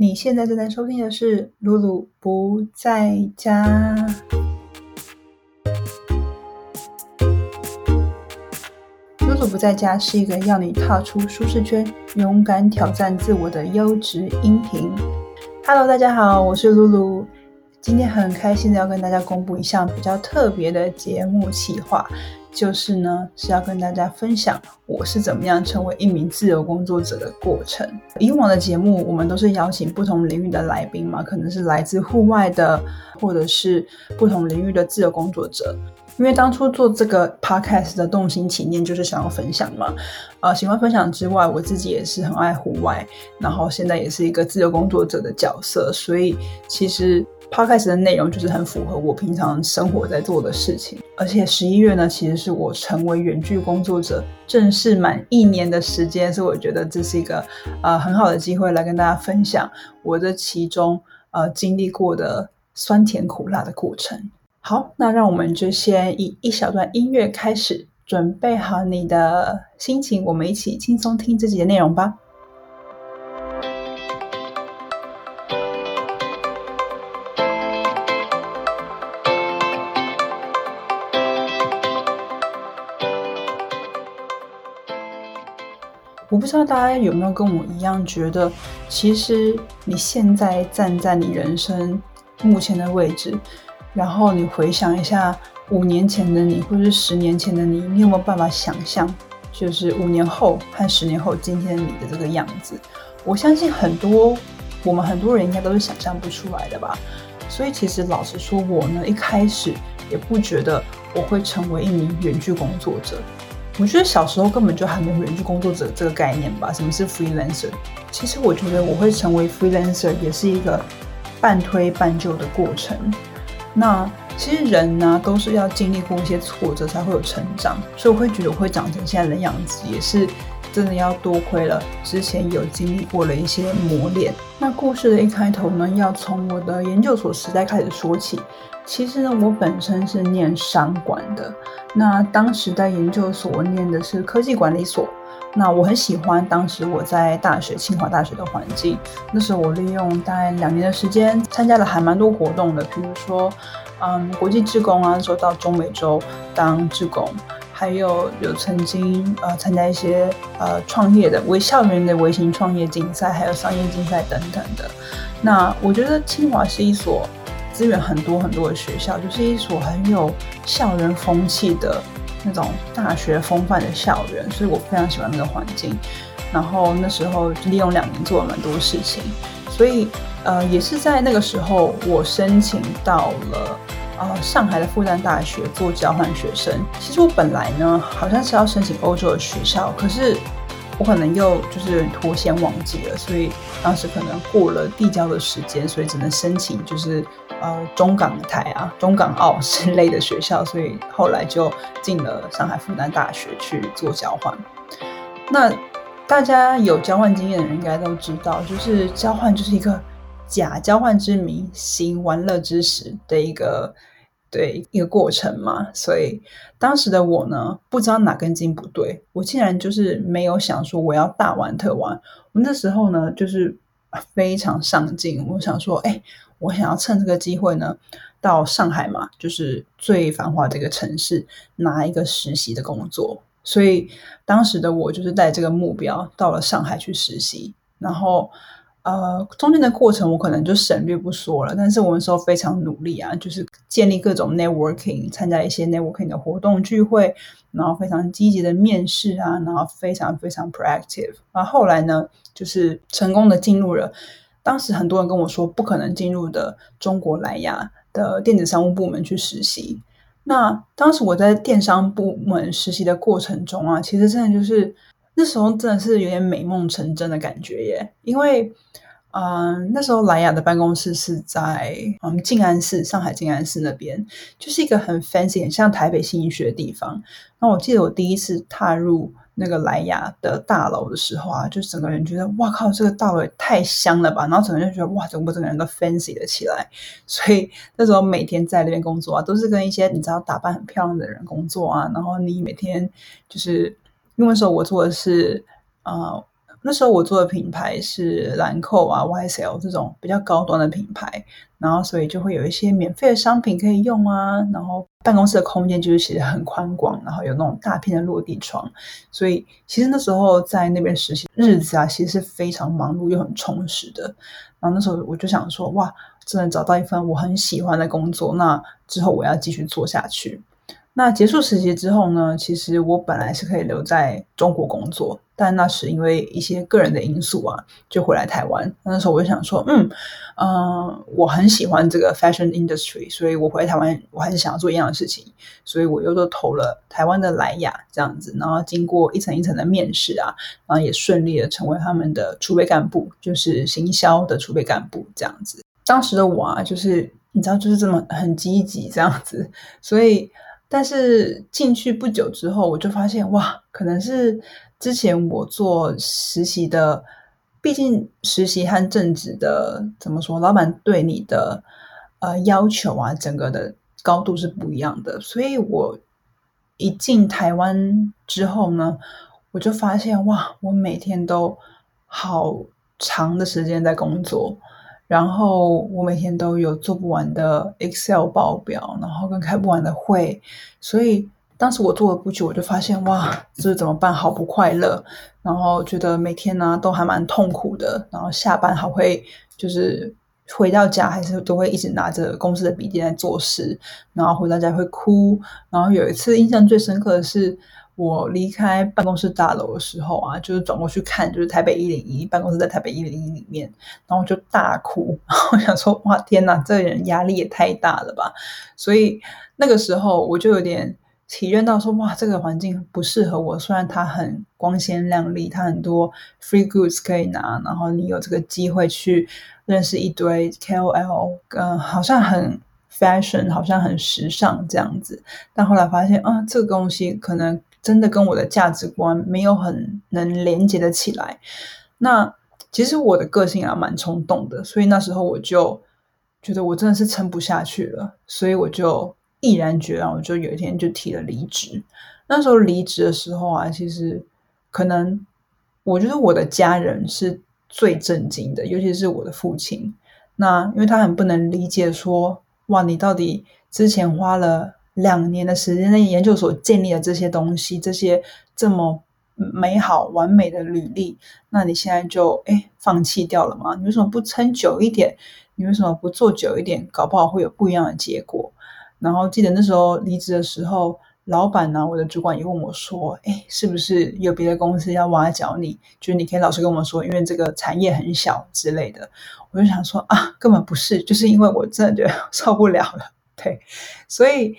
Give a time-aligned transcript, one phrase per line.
[0.00, 3.96] 你现在正在收听的是露露不在家。
[9.26, 11.84] 露露不在家是一个要你踏出舒适圈、
[12.14, 14.88] 勇敢挑战自我的优质音频。
[15.66, 17.26] Hello，大家好，我是露露。
[17.80, 22.08] 今天很开心的要跟大家公布一项比较特别的节目企划。
[22.58, 27.88] 就是呢，是要跟大家分享我是怎么样成为一名自由工作者的过程。
[28.18, 32.82] 以往的节目，我们都是邀请不同领域的来宾嘛，可能是来自户外的，
[33.20, 33.86] 或者是
[34.18, 35.72] 不同领域的自由工作者。
[36.16, 39.94] 因为当初做这个 podcast 的动心起念，就是想要分享嘛。
[40.40, 43.06] 呃，喜欢分享之外，我自己也是很爱户外，
[43.38, 46.36] 然后现在也是一个自由工作者的角色，所以
[46.66, 47.24] 其实。
[47.50, 57.44] Podcast 的内容就是很符合我平常生活在做的事情，而且十一月呢，其实是我成为远距工作者正式满一年的时间，所以我觉得这是一个
[57.82, 59.68] 呃很好的机会来跟大家分享
[60.02, 64.30] 我这其中呃经历过的酸甜苦辣的过程。
[64.60, 72.14] 好，那让我们就先以一小段音乐开始，准备好你的心情，我们一起轻松听这集的内容吧。
[86.38, 88.48] 我不知道大家有没有跟我一样觉得，
[88.88, 92.00] 其实你现在站在你人生
[92.44, 93.36] 目前的位置，
[93.92, 95.36] 然后你回想一下
[95.70, 99.12] 五年前的你，或者是十年前的你，你有没有办法想象，
[99.50, 102.78] 就是五年后和十年后今天的你的这个样子？
[103.24, 104.38] 我相信很多
[104.84, 106.96] 我们很多人应该都是想象不出来的吧。
[107.48, 109.74] 所以其实老实说，我呢一开始
[110.08, 110.80] 也不觉得
[111.16, 113.20] 我会成为一名远距工作者。
[113.80, 116.72] 我觉得小时候根本就还没有远距工作者这个概念吧？
[116.72, 117.68] 什么是 freelancer？
[118.10, 120.84] 其实我觉得我会成为 freelancer 也是一个
[121.40, 122.96] 半推半就的过程。
[123.74, 130.26] 那其实人呢都是要经历过一些挫折才会有成长，所以我会觉得我会长成现在的样子，也是
[130.72, 134.32] 真的要多亏了之前有经历过了一些磨练。
[134.58, 138.40] 那故事的一开头呢，要从我的研究所时代开始说起。
[138.84, 141.52] 其实呢，我本身是念商管的。
[141.94, 145.08] 那当时在研究所念的是科技管理所。
[145.54, 148.98] 那我很喜欢当时我在大学清华大学的环境。
[149.32, 153.50] 那时候我利用大概两年的时间，参加了还蛮多活动的，比如说，
[154.00, 156.20] 嗯，国际志工啊，说到中美洲
[156.54, 157.26] 当志工，
[157.78, 160.28] 还有有曾经呃参加一些
[160.58, 164.90] 呃创业的微校园的微型创业竞赛，还有商业竞赛等等的。
[165.40, 167.24] 那我觉得清华是一所。
[167.72, 170.34] 资源很多很多的学校，就是一所很有
[170.66, 172.02] 校园风气的
[172.42, 175.96] 那种大学风范的校园，所以我非常喜欢那个环境。
[176.52, 179.22] 然后那时候利用两年做了蛮多事情，
[179.70, 180.08] 所以
[180.42, 183.78] 呃也是在那个时候，我申请到了
[184.18, 186.74] 呃上海的复旦大学做交换学生。
[187.00, 190.36] 其实我本来呢好像是要申请欧洲的学校，可是
[190.98, 193.50] 我可能又就是有点拖先忘记了，所以
[193.82, 197.24] 当时可能过了递交的时间，所以只能申请就是。
[197.60, 201.68] 呃，中港台啊，中港澳 之类的学校，所以后来就
[202.00, 204.56] 进了上海复旦大学去做交换。
[205.50, 205.68] 那
[206.24, 210.00] 大家有交换经验的人应该都知道，就是交换就是一个
[210.48, 213.94] 假交换之名，行玩乐之实的一个
[214.50, 215.88] 对一个过程嘛。
[215.92, 216.42] 所以
[216.78, 222.20] 当时的我呢，不知道哪根筋不对，我竟然就是没有想说我要大玩特玩。
[222.52, 223.76] 我那时候呢，就是
[224.34, 226.22] 非常上进，我想说，哎。
[226.60, 227.96] 我想要趁这个机会呢，
[228.40, 233.40] 到上海嘛，就是最繁华的一个城市，拿一个实习的工作。
[233.62, 234.10] 所以
[234.44, 237.72] 当时的我就是带这个目标到了上海去实习。
[238.00, 238.50] 然后，
[239.10, 241.74] 呃，中间的过程我可能就省略不说了。
[241.74, 247.34] 但是我们时候非常努力啊，就是建立各种 networking，参加一些 networking 的活动聚会，
[247.70, 251.34] 然后非常积极的面试啊，然后非常非常 proactive。
[251.52, 254.12] 然后后来呢，就是成功的进入了。
[254.62, 260.02] 当时很多人跟我说不可能进入的中国莱雅的电子商务部门去实习。
[260.44, 264.94] 那当时我在电商部门实习的过程中啊，其实真的就是
[265.38, 268.12] 那时候真的是有点美梦成真的感觉耶。
[268.22, 268.72] 因为，
[269.30, 274.26] 嗯，那时候莱雅的办公室是在嗯静安寺，上海静安寺那边，
[274.58, 277.22] 就是一个很 fancy、很像台北新义区的地方。
[277.60, 279.32] 那我记得我第一次踏入。
[279.60, 284.46] 那个莱雅的大楼的时候啊，就整个人觉得哇靠，这个大楼也太香了吧！
[284.46, 286.88] 然后整个人就觉得哇，整个整个人都 fancy 了起来。
[287.26, 292.08] 所以那时候每天在那边工作啊，都是跟一些你知道打扮很漂亮的人工作啊。
[292.14, 293.10] 然后你每天
[293.48, 293.98] 就是
[294.38, 295.62] 因为那时候我做的是
[296.04, 296.42] 呃
[296.80, 301.44] 那时候我做的品牌是兰蔻啊、YSL 这种比较高端的品牌，
[301.76, 304.64] 然后所以就会有一些免费的商品可以用啊。
[304.72, 308.88] 然后办公室的空间就是其实很宽广，然后有那种大片的落地窗，
[309.32, 314.32] 所以其实那时候在那边实习日子啊，其实是非常忙碌又很充实的。
[314.78, 316.14] 然后那时候我就想说，哇，
[316.46, 320.62] 真的找到一份我很喜欢的工作，那之后我要继续做下去。
[321.14, 322.56] 那结束实习之后呢？
[322.56, 327.76] 其实我本来是可以留在中国工作，但那时因为一些个人的因素啊，
[328.08, 328.94] 就回来台湾。
[329.02, 330.08] 那时候我就想说，嗯
[330.58, 335.44] 嗯，我很喜欢这个 fashion industry，所以我回台湾，我还是想要做一样的事情，
[335.84, 338.54] 所以我又都投了台湾的莱雅这样子。
[338.56, 340.54] 然后经过一层一层的面试啊，
[340.86, 345.82] 然后也顺利的成为他们的储备干部，就是行销的储备干部这样子。
[346.06, 349.68] 当时的我啊，就是你知道，就是这么很积极这样子，
[350.00, 350.48] 所以。
[350.88, 354.58] 但是进去不久之后，我就发现哇，可能是
[354.98, 357.22] 之前我做实习的，
[357.82, 361.82] 毕竟实习和正职的怎么说，老板对你的
[362.38, 365.38] 呃要求啊，整个的高度是不一样的。
[365.40, 366.18] 所以我
[366.96, 369.18] 一进台湾之后呢，
[369.72, 371.76] 我就发现哇，我每天都
[372.26, 372.76] 好
[373.18, 374.76] 长的时间在工作。
[375.28, 380.60] 然后我每天都有做不完的 Excel 报表，然后跟开不完的会，
[381.00, 384.32] 所以当时我做了不久，我就发现哇，这怎么办？
[384.32, 385.22] 好不快乐，
[385.62, 389.44] 然后觉得每天呢都还蛮痛苦的，然后下班还会
[389.76, 390.34] 就是
[390.76, 394.00] 回到家还是都会一直拿着公司的笔记在做事，
[394.32, 395.60] 然后回到家会哭，
[395.90, 397.78] 然后有一次印象最深刻的是。
[398.18, 403.88] 我离开办公室大楼的时候啊，就是转过去看，就是台北一零一办公室在台北一零一里面，
[404.26, 408.52] 然后我就大哭， 然后想说哇天哪，这人压力也太大了吧！
[408.96, 409.40] 所以
[409.76, 411.16] 那个时候我就有点
[411.46, 413.78] 体认到说哇，这个环境不适合我。
[413.78, 416.28] 虽然它很光鲜亮丽，它很多
[416.60, 419.48] free goods 可以拿，然后你有这个机会去
[419.86, 422.80] 认识一堆 KOL，嗯，好像很
[423.12, 425.40] fashion，好像很时尚这样子。
[425.72, 427.80] 但后来发现啊，这个东西可能。
[428.02, 431.58] 真的跟我的价值观没有很能连接的起来。
[432.18, 432.54] 那
[432.90, 436.00] 其实我的个性啊蛮冲动的，所以那时候我就
[436.62, 442.02] 觉得我真的是撑不下去了，所以我就毅然决然，我就有一天就提了离职。
[442.46, 444.42] 那时候离职的时候啊，其实
[444.90, 445.44] 可能
[446.02, 450.14] 我觉得我的家人是最震惊的，尤其是我的父亲。
[450.56, 454.97] 那因为他很不能理解说，哇，你到底之前花了。
[455.18, 458.40] 两年的时间在研究所建立的这些东西，这些
[458.76, 459.20] 这么
[459.56, 461.36] 美好完美的履历，
[461.70, 463.96] 那你现在就哎放弃掉了吗？
[463.96, 465.36] 你为什么不撑久一点？
[465.74, 467.04] 你为什么不做久一点？
[467.10, 468.72] 搞不好会有不一样的结果。
[469.18, 475.98] 然后记得那时候离职的时候，老板呢，我的主管也问我说：“哎，是不是有别的公司要挖角你？
[476.20, 479.28] 就是你可以老实跟我说，因为这个产业很小之类的。”
[479.72, 483.32] 我就想说啊，根本不是，就是因为我真的觉得 受不了了。
[483.56, 483.80] 对，
[484.28, 484.76] 所以。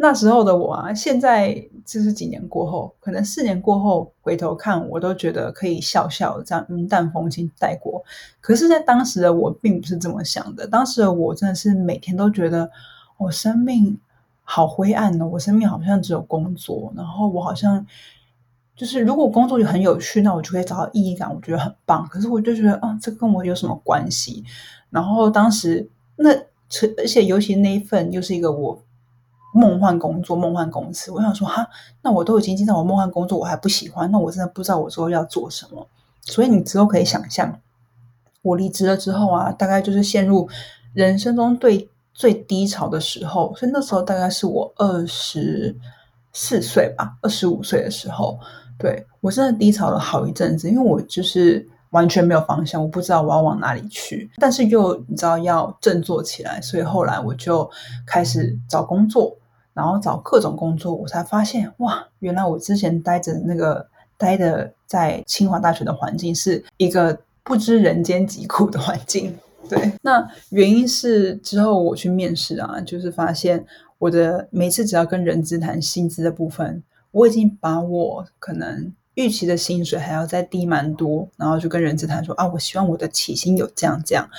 [0.00, 1.52] 那时候的我啊，现在
[1.84, 8.04] 就是几年过后，可能四年过后回头看，我都觉得可以笑笑这样云淡风轻带过。
[8.40, 10.68] 可是，在当时的我并不是这么想的。
[10.68, 12.70] 当时的我真的是每天都觉得
[13.16, 13.98] 我生命
[14.44, 17.84] 好灰暗哦，我生命好像只有工作，然后我好像
[18.76, 22.06] 就是如果工作就很有趣，那我就可以找到意义感，我觉得很棒。
[22.06, 24.44] 可是我就觉得啊，这跟我有什么关系？
[24.90, 26.30] 然后当时那
[26.96, 28.80] 而且尤其那一份又是一个我。
[29.54, 31.10] 梦幻工作，梦幻公司。
[31.10, 31.68] 我想说，哈，
[32.02, 35.88] 那我都已经进到我梦幻工作，我还不喜欢，那我真的不知道我之后要做什么。
[36.22, 37.60] 所以你之后可以想象，
[38.42, 40.48] 我离职了之后啊，大概就是陷入
[40.92, 43.54] 人生中最最低潮的时候。
[43.56, 45.76] 所以那时候大概是我二十
[46.32, 48.38] 四岁吧，二十五岁的时候，
[48.78, 51.68] 对我真的低潮了好一阵子，因为我就是。
[51.90, 57.68] 完全没有方向，我不知道我要往哪里去，但是又你知道要振作起来，所以后来我就
[58.06, 59.34] 开始找工作，
[59.72, 69.34] 然后找各种工作，我才发现哇，原来我之前待着那个待的在清华大学的环境是一个不知人间疾苦的环境。
[69.68, 73.64] 对，那原因是之后我去面试啊，就是发现
[73.98, 78.92] 我的每次只要跟人资谈薪资的部分，我已经把我可能。
[79.18, 84.30] 预期的薪水还要再低蛮多，然后就跟人资谈说啊，我希望我的起薪有降降，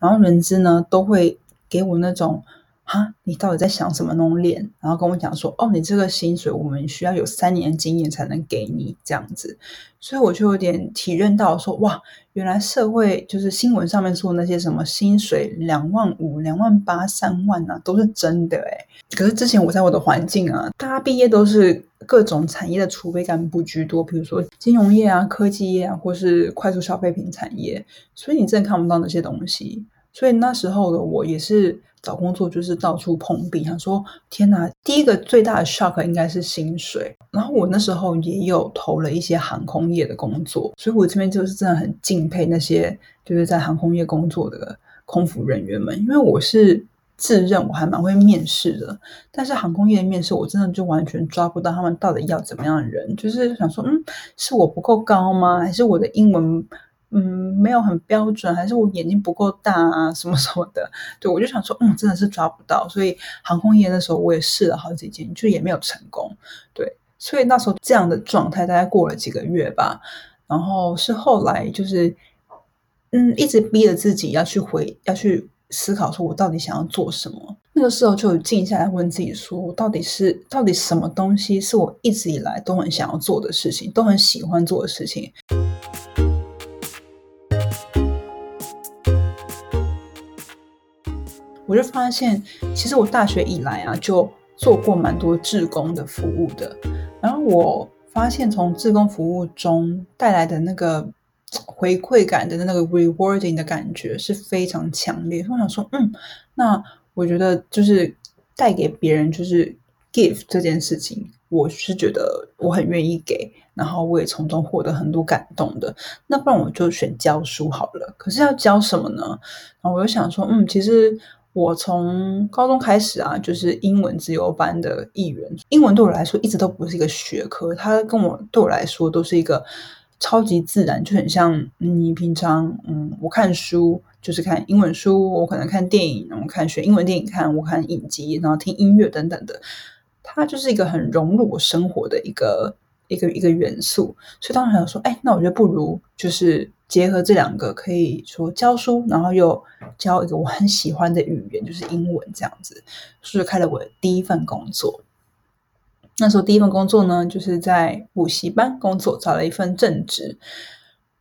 [0.00, 1.38] 然后人资呢都会
[1.68, 2.42] 给我那种
[2.84, 4.12] 哈，你到底在想什么？
[4.14, 8.96] 那种脸，然后跟我讲说，哦，你这个薪水我们需要有三年经验才能给你。
[9.02, 9.58] 这样子，
[10.00, 12.00] 所以我就有点体认到说，哇，
[12.34, 18.86] 原来社会就是新闻上面说那些什么薪水两万五、两万八、三万啊，都是真的诶
[19.16, 29.84] 可是之前我在我的环境啊，大家毕业都是各种产业的储备干部居多，比如说金融业啊、科技业啊，或是快速消费品产业，所以你真的看不到那些东西。
[30.12, 33.64] 所以那时候的我也是找工作，就是到处碰壁。
[33.64, 37.16] 想说天哪，第一个最大的 shock 应该是薪水。
[37.32, 48.96] 然后我那时候也有投了一些航空业的工作，所以我这边就是真的很敬佩那些就是在航空业工作的空服人员们，因为我是自认我还蛮会面试的，
[49.32, 54.04] 但是航空业的面试我真的就完全抓不到他们到底要怎么样的人，就是想说，嗯，
[54.36, 55.58] 是我不够高吗？
[55.60, 56.64] 还是我的英文？
[57.16, 60.90] 嗯，没有很标准，还是我眼睛不够大啊，什么什么的。
[61.20, 62.88] 对我就想说，嗯，真的是抓不到。
[62.88, 66.36] 所以航空业的时候，我也试了好几间，就也没有成功。
[66.72, 70.00] 对，所以那时候这样的状态大概过了几个月吧。
[70.48, 72.14] 然后是后来就是，
[73.12, 77.56] 嗯，一直逼着自己要去回，要去思考，说我到底想要做什么。
[77.72, 85.32] 那个时候就静下来问自己，说我到底是到底什么东西是我一直以来都很想要做的事情，都很喜欢做的事情。
[91.66, 92.42] 我就发现，
[92.74, 96.76] 其实我大学以来啊，就做过蛮多志工的服务的。
[97.22, 101.08] 然后我发现，从志工服务中带来的那个
[101.64, 105.44] 回馈感的那个 rewarding 的感觉是非常强烈。
[105.50, 106.12] 我想说，嗯，
[106.54, 106.82] 那
[107.14, 108.14] 我觉得就是
[108.54, 109.74] 带给别人就是
[110.12, 115.96] give 这件事情，我是觉得我很愿意给，然后我也从中获得很多感动的。
[116.26, 118.14] 那不然我就选教书好了。
[118.18, 119.22] 可是要教什么呢？
[119.80, 121.18] 然后我就想说，嗯，其实。
[121.54, 125.48] 我从高中开始啊，就是英文自由班的一员。
[125.68, 129.64] 英文对我来说一直都不是一个学科，它跟我对我来说都是一个
[130.18, 139.60] 超级自然，就很像你平常嗯，我看书就是看英文书，我可能看电影，然后看学英文电影看，我看影集，然后听音乐等等的，
[140.24, 142.74] 它就是一个很融入我生活的一个
[143.06, 144.16] 一个一个元素。
[144.40, 146.72] 所以当时想说，哎，那我觉得不如就是。
[146.86, 149.62] 结合这两个，可以说教书，然后又
[149.98, 152.84] 教一个我很喜欢的语言，就是英文这样子，
[153.22, 155.00] 所以开了我的第一份工作。
[156.18, 160.38] 那时候第一份工作呢，就是在补习班工作，找了一份正职。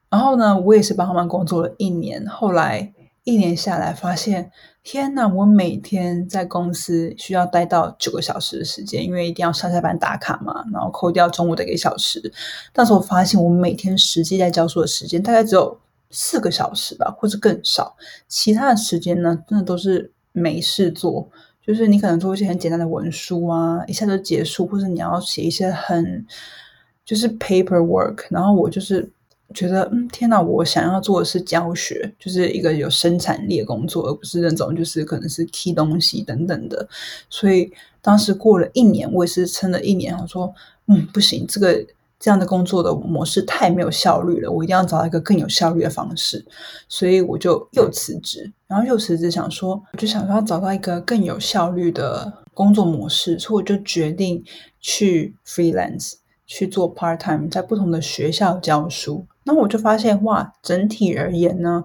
[0.09, 2.27] 然后呢，我也是帮他们工作了一年。
[2.27, 2.93] 后来
[3.23, 4.51] 一年下来，发现
[4.83, 12.31] 天哪，我每天在公司需要待到九个小时的时间，因为一定要上下班打卡嘛，然后扣掉中午的一个小时。
[12.73, 15.79] 但是我发现，我每天实际在教书的时间大概只有
[16.11, 17.95] 四个小时吧，或者更少。
[18.27, 21.29] 其他的时间呢，真的都是没事做，
[21.65, 26.25] 就是你可能做一些很简单的文书啊，一下就结束，或者你要写一些很
[27.05, 29.09] 就是 paperwork，然后我就是。
[29.53, 30.41] 觉得嗯，天哪！
[30.41, 36.87] 我想要做的是教学，就是一个有生产力的工作，而不是那种就是可能是 key 东西等等的。
[37.29, 40.53] 所以当时过了一年，我也是撑了一年，我说
[40.87, 41.85] 嗯，不行，这个
[42.19, 46.45] 这样的工作的模式太没有效率了，我一定要找到一个更有效率的方式。
[46.89, 54.43] 所以我就又辞职，然后又辞职，想说我就想说要找到一个更有效率的工作模式，所以我就决定
[54.79, 56.13] 去 freelance
[56.45, 59.25] 去做 part time，在不同的学校教书。
[59.45, 61.83] 那我就发现，哇，整体而言呢，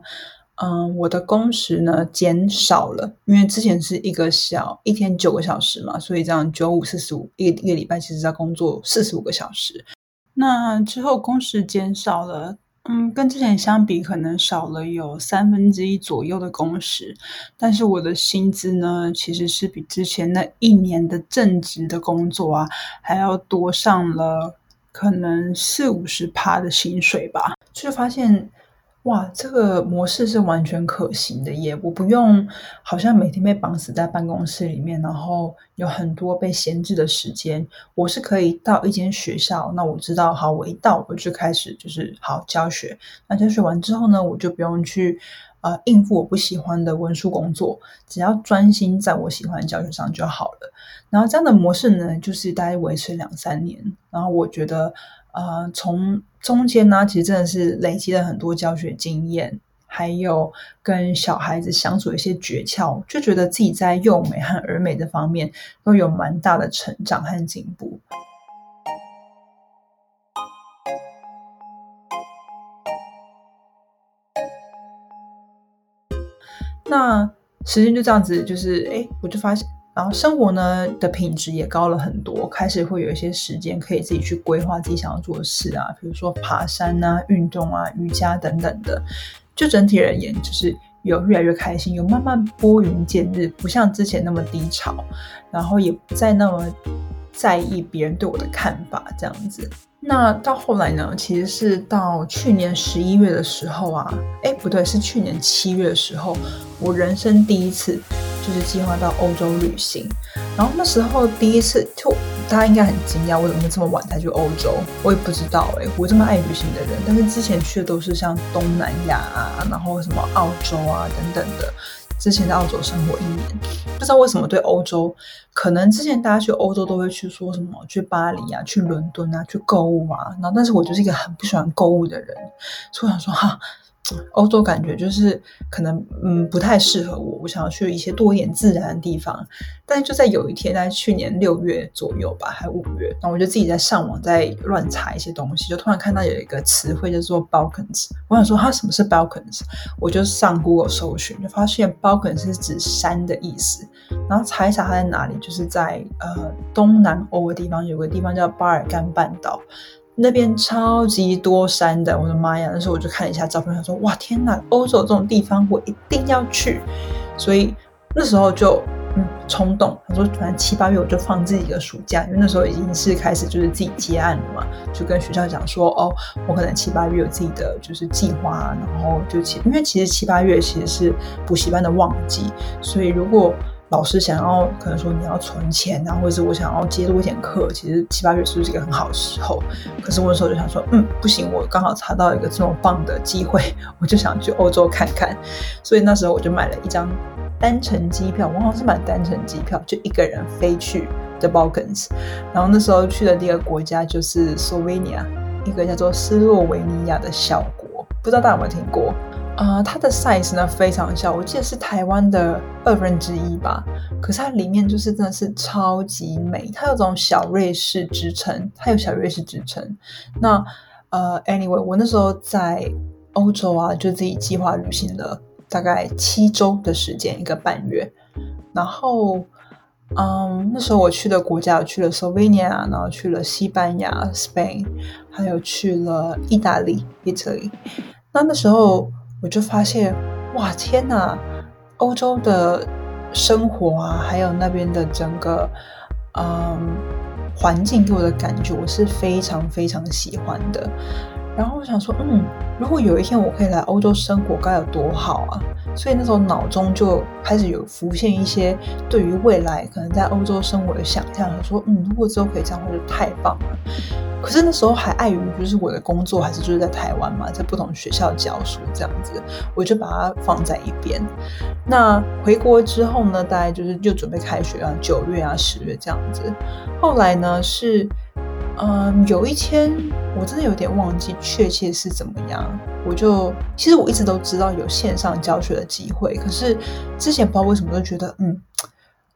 [0.62, 9.84] 嗯，我的工时呢减少了，因为之前是一个小一天九个小时嘛，所以这样九五四十五一个一个礼拜，其实在工作四十五个小时。
[10.34, 12.56] 那之后工时减少了，
[12.88, 17.16] 嗯，跟之前相比，可能少了有三分之一左右的工时，
[17.56, 22.68] 但是我的薪资呢，其实是比之前那一年的正职的工作啊，
[23.02, 24.57] 还要多上了。
[24.98, 28.50] 可能四五十趴的薪水吧，就发现
[29.04, 31.78] 哇，这个模式是完全可行的耶！
[31.80, 32.44] 我不用
[32.82, 37.64] 好像每天被绑死在办公室里面，然后有很多被闲置的时间。
[37.94, 42.98] 我是可以到一间学校，那我知道，好，我一到我就开始就是好教学。
[43.28, 45.20] 那教学完之后呢，我就不用去。
[45.60, 50.72] 呃，应付我不喜欢的文书工作，只要专心在我喜欢的教学上就好了。
[51.10, 53.92] 然后这样的模式呢，就是大概维持两三年。
[54.10, 54.92] 然后我觉得，
[55.32, 65.50] 呃，从中间呢，其实真的是累积了很多教学经验，还有跟小孩子相处的一些诀窍，就觉得自己在幼美和儿美的方面
[65.82, 67.98] 都有蛮大的成长和进步。
[76.88, 77.30] 那
[77.66, 89.02] 时间就这样子，就是哎，我就发现，然后生活呢的品质也高了很多，开始会有一些时间可以自己去规划自己想要做的事啊，比如说爬山啊、运动啊、瑜伽等等的。
[89.56, 95.04] 就整体而言，就是有越来越开心，有慢慢拨云见日，不像之前那么低潮，
[95.50, 96.64] 然后也不再那么
[97.32, 99.68] 在意别人对我的看法，这样子。
[100.00, 101.12] 那到后来呢？
[101.16, 104.14] 其实是到去年十一月的时候啊，
[104.44, 106.36] 哎，不对，是去年七月的时候，
[106.78, 108.00] 我人生第一次
[108.46, 110.08] 就是计划到欧洲旅行。
[110.56, 112.10] 然后那时候第一次，就
[112.48, 114.72] 大家应该很惊讶，我怎么会这么晚才去欧洲？
[115.02, 121.74] 我也不知道哎，我这么爱旅行的人，但是之前去的都是像东南亚啊，然后什么澳洲啊等等的。
[122.18, 123.48] 之前在澳洲生活一年，
[123.98, 125.14] 不知道为什么对欧洲，
[125.54, 132.36] 可能之前大家去欧洲都会去说什么去巴黎啊、去伦敦啊、去购物啊，然后但是我就是一个很不喜欢购物的人，
[132.92, 133.58] 所以我想说哈。
[134.32, 139.46] 欧洲感觉就是可能嗯不太适合我，我想要去一些多一点自然的地方。
[139.86, 148.08] 但是就在有一天，在去年六月左右吧，还五月，然后我就自己在上网在乱查一些东西，就突然看到有一个词汇叫做 Balkans。
[148.28, 149.62] 我想说它什么是 Balkans，
[149.98, 153.88] 我就上 Google 搜寻，就发现 Balkans 是指山的意思。
[154.28, 159.58] 然后查一查它在哪里，就是在呃东南欧的地方，有个地方叫巴尔干半岛。
[160.20, 162.68] 那边超级多山的，我的妈呀！
[162.74, 166.80] 那时候我就看了一下照片，想说哇天哪，欧洲这种地方我一定要去。
[167.36, 167.72] 所以
[168.16, 168.82] 那时候就
[169.14, 176.12] 嗯冲动，他说反正七八月我就放自己的暑假，因为那时候已经是开始就是自己接案了嘛，就跟学校讲说哦，
[176.48, 181.14] 我可能七八月有自己的就是计划，然后就其因为其实七八月其实是
[181.46, 183.54] 补习班的旺季，所以如果
[183.90, 189.62] 老师想要可能说你要存钱啊，或者是我想要接多一点课，其实七八月是不是一个很好的时候？
[190.02, 195.34] 可是我那时候就想说，嗯，不行，我刚好查到一个这么棒的机会，我就想去欧洲看看。
[195.82, 197.08] 所以那时候我就买了一张
[197.58, 201.08] 单程机票，我好像是买单程机票，就一个人飞去
[201.40, 202.08] The Balkans。
[202.52, 205.24] 然后那时候去的第一个国家就是 Slovenia，
[205.64, 209.14] 一个叫做斯洛维尼亚的小国，不知道大家有没有听过？
[209.58, 213.84] 啊，它的 size 呢非常小，我记得是台湾的二分之一吧。
[214.22, 219.98] 可是它里面就是真的是超级美，它有种小瑞士之称，它有小瑞士之称。
[220.40, 220.64] 那
[221.10, 222.88] 呃，anyway，我那时候在
[223.32, 228.08] 欧洲啊，就自己计划旅行了大概七周的时间，一个半月。
[228.72, 229.44] 然后，
[230.16, 234.86] 嗯，那时候我去的国家，我去了 Slovenia，然后去了西班牙 Spain，
[235.32, 237.72] 还有去了意大利 Italy。
[238.32, 239.10] 那那时候。
[239.40, 240.14] 我就发现，
[240.54, 241.38] 哇，天哪！
[241.98, 242.86] 欧洲的
[243.32, 245.68] 生活啊，还有那边的整个
[246.38, 246.78] 嗯
[247.56, 250.88] 环境给我的感觉，我是非常非常喜欢的。
[251.58, 252.44] 然后我想说，嗯，
[252.78, 255.58] 如果有一天我可以来欧洲生活，该有多好啊！
[255.96, 258.78] 所以那时候脑中就开始有浮现一些
[259.10, 263.76] 对于未来可能在欧洲生活的想象，说，嗯，如果之后可以这样，我就太棒了。
[264.40, 269.42] 可是那时候还碍于就是我的工作还是就是在台湾嘛，在不同学校教书这样子，
[269.74, 271.20] 我就把它放在一边。
[271.84, 276.40] 那回国之后呢，大概就是就准备开学啊，九月啊、十月这样子。
[277.00, 278.08] 后来呢是。
[278.80, 279.92] 嗯，有一天
[280.38, 286.76] 我真的有点忘记确切是怎么样，我就其实我一直都知道有线上教学的机会，可是
[287.18, 288.62] 之前不知道为什么都觉得，嗯，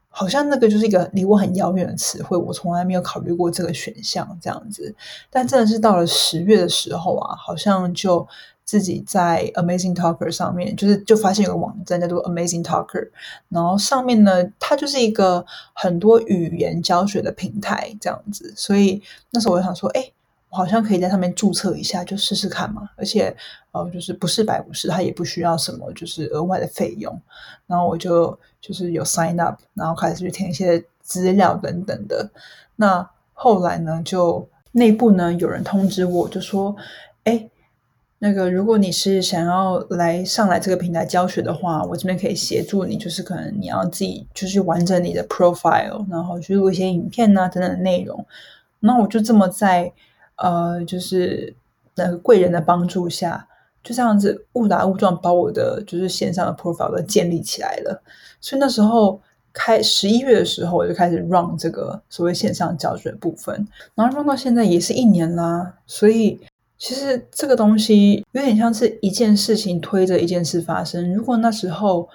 [0.09, 4.94] 好像那个就是一个离我很遥远的词汇，我从来没有考虑过这个选项这样子。
[5.31, 8.26] 但真的是到了十月的时候啊，好像就。
[8.72, 13.11] 自己在 Amazing Talker 上面，就是就发现有个网站叫做 Amazing Talker，
[13.50, 20.11] 然后上面呢，它就是一个很多语言教学的平台这样子，所以那时候我就想说，哎，
[20.48, 22.88] 我好像可以在上面注册一下，就试试看嘛。
[22.96, 23.37] 而且
[23.72, 27.14] 呃，就是不是百不是，它也不需要什么就是额外的费用。
[27.66, 32.30] 然后我就就是有 sign up，然后开始去填一些资料等等的。
[32.76, 36.74] 那后来呢，就内部呢有人通知我，就说，
[37.24, 37.50] 哎。
[38.24, 42.96] 那个，如果你是想要来上来这个平台教学的话，我这边可以协助你。
[42.96, 48.24] 就是可能你要自己就是完整你的 profile，然后去录一些影片啊等等的内容。
[48.78, 49.92] 那我就这么在
[50.37, 51.52] 呃，就是
[51.96, 53.44] 那个贵人的帮助下，
[53.82, 58.00] 就这样子误打误撞把我的就是线上的 profile 都建立起来了。
[58.40, 59.20] 所以那时候
[59.52, 66.38] 开十一月的时候，我就开始 run 这个所谓线上教学部分，然后 run 到现在也是一年啦，所以。
[66.82, 71.14] 其实这个东西有点像是一件事情推着一件事发生。
[71.14, 72.08] 如果那时候，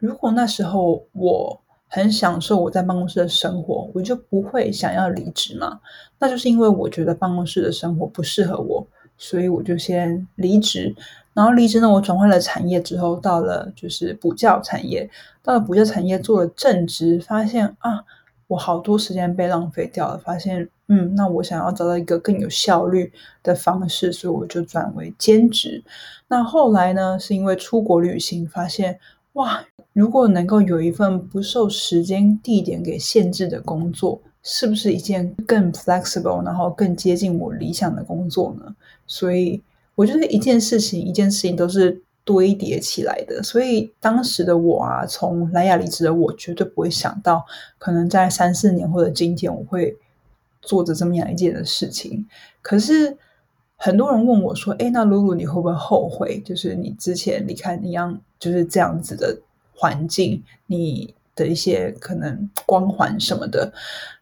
[0.00, 5.78] 如果那时候我很享受我在办公室的生活，我就不会想要离职嘛。
[6.18, 8.84] 那就是因为我觉得办公室的生活不适合我，
[9.16, 10.92] 所以我就先离职。
[11.32, 15.08] 然后离职呢，我转换了产业之后，到了就是补教产业，
[15.44, 18.04] 到了补教产业做了正职，发现啊，
[18.48, 20.18] 我好多时间被浪费掉了。
[20.18, 23.10] 发现，嗯，那我想要找到一个更有效率
[23.42, 25.82] 的方式，所以我就转为兼职。
[26.28, 28.98] 那后来呢，是因为出国旅行，发现
[29.32, 38.74] 哇，如果能够有一份不受时间、地点给限制的工作，是不是一件更 flexible，然后更接近我理想的工作呢？
[39.06, 39.62] 所以。
[39.96, 47.44] 我觉得一件事情一件事情都是堆叠起来的，所以当时的我啊，从莱雅离职的我，绝对不会想到，
[47.78, 49.94] 可能在三四年或者今天，我会
[50.62, 52.26] 做着这么样一件的事情。
[52.62, 53.16] 可是
[53.76, 56.40] 很多人问我说：“哎，那露露你会不会后悔？
[56.44, 59.38] 就是你之前离开一样就是这样子的
[59.74, 63.72] 环境，你的一些可能光环什么的。”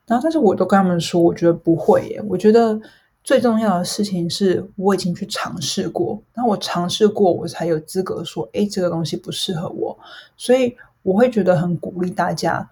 [0.07, 2.81] 然后，但是我都跟他们说，我觉得不会耶，我觉得。
[3.25, 9.99] 最重要的事情是我已经去尝试过，那我尝试过，我才有资格说，哎，这个东西不适合我。
[10.35, 12.67] 所以我会觉得很鼓励大家，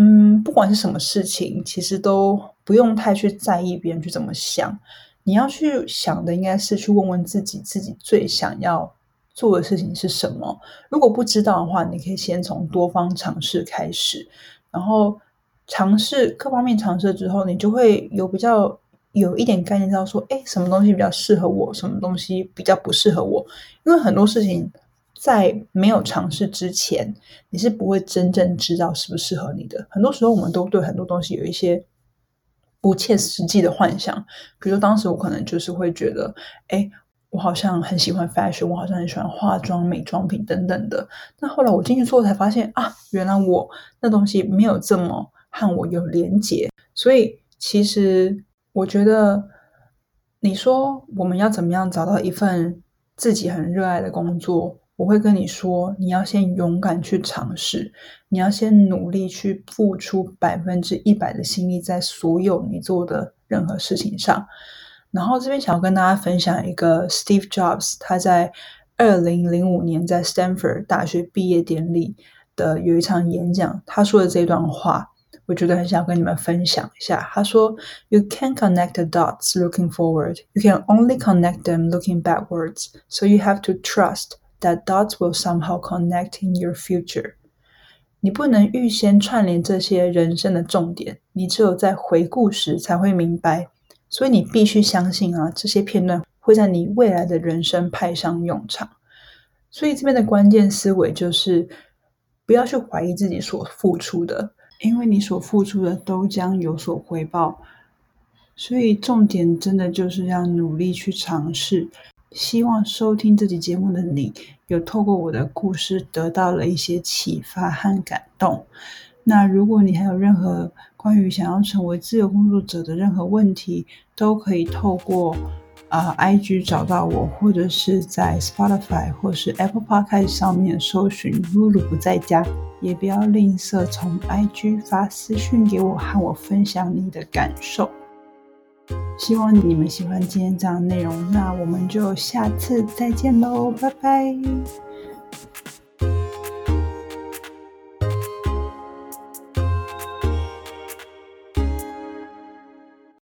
[0.00, 4.78] 嗯，不管是什么事情，其实都不用太去在意别人去怎么想。
[5.24, 8.90] 你要去想的，应该是去问问自己，自己最想要
[9.34, 10.56] 做的事情是什么。
[10.88, 14.26] 如果不知道的话，你可以先从多方尝试开始，
[14.70, 15.20] 然后
[15.66, 18.78] 尝试各方面尝试之后，你就会有比较。
[19.12, 23.44] 有一点概念，知道说，哎，什么东西比较适合我，什么东西比较不适合我？
[23.84, 24.70] 因为很多事情
[25.20, 27.14] 在没有尝试之前，
[27.50, 29.86] 你是不会真正知道适不适合你的。
[29.90, 31.84] 很多时候，我们都对很多东西有一些
[32.80, 34.24] 不切实际的幻想。
[34.60, 36.34] 比如当时我可能就是会觉得，
[36.68, 36.90] 哎，
[37.30, 41.08] 我好像很喜欢 fashion，我好像很喜欢化妆、美妆品等等的。
[41.40, 43.68] 那后来我进去做，才发现啊，原来我
[44.00, 46.70] 那东西没有这么和我有连结。
[46.94, 48.44] 所以其实。
[48.72, 49.48] 我觉得，
[50.38, 52.80] 你说我们要怎么样找到一份
[53.16, 54.78] 自己很热爱的工作？
[54.98, 57.92] 我会跟你说，你要先勇敢去尝试，
[58.28, 64.44] 你要先努力去付出百分之一百的心力在所有你做的任何事情上。
[65.12, 68.52] 然后这边想要跟大家分享一个 Steve Jobs 他在
[68.96, 72.16] 二零零五年在 Stanford 大学毕业典礼
[72.56, 75.12] 的有一场演讲，他说的这段话。
[75.46, 77.26] 我觉得很想跟你们分享一下。
[77.32, 77.74] 他说
[78.10, 80.40] ：“You can connect the dots looking forward.
[80.52, 82.88] You can only connect them looking backwards.
[83.08, 87.34] So you have to trust that dots will somehow connect in your future.”
[88.20, 93.68] 你不能预先串联这些人生的重点，你只有在回顾时才会明白。
[94.08, 98.88] 所以你必须相信啊，这些片段会在你未来的人生派上用场。
[99.70, 101.68] 所以这边的关键思维就是，
[102.46, 104.54] 不要去怀疑自己所付出的。
[104.80, 107.60] 因为你所付出的都将有所回报，
[108.54, 111.88] 所以重点真的就是要努力去尝试。
[112.32, 114.32] 希望收听这集节目的你，
[114.66, 118.66] 有透过我的故事得到了一些启发和感动。
[119.24, 125.36] 那如果你还有任何关于想要成为自由工作者的任何问题，都可以透过。
[125.88, 132.44] 啊，IG 找到我，或者是在 Spotify 或是 Apple Podcast 上面搜寻露露不在家，
[132.82, 137.90] 也不要吝啬从 IG 发私讯给我，和我分享你的感受。
[139.18, 144.87] 希望你们喜欢今天这样内容，那我们就下次再见喽，拜拜。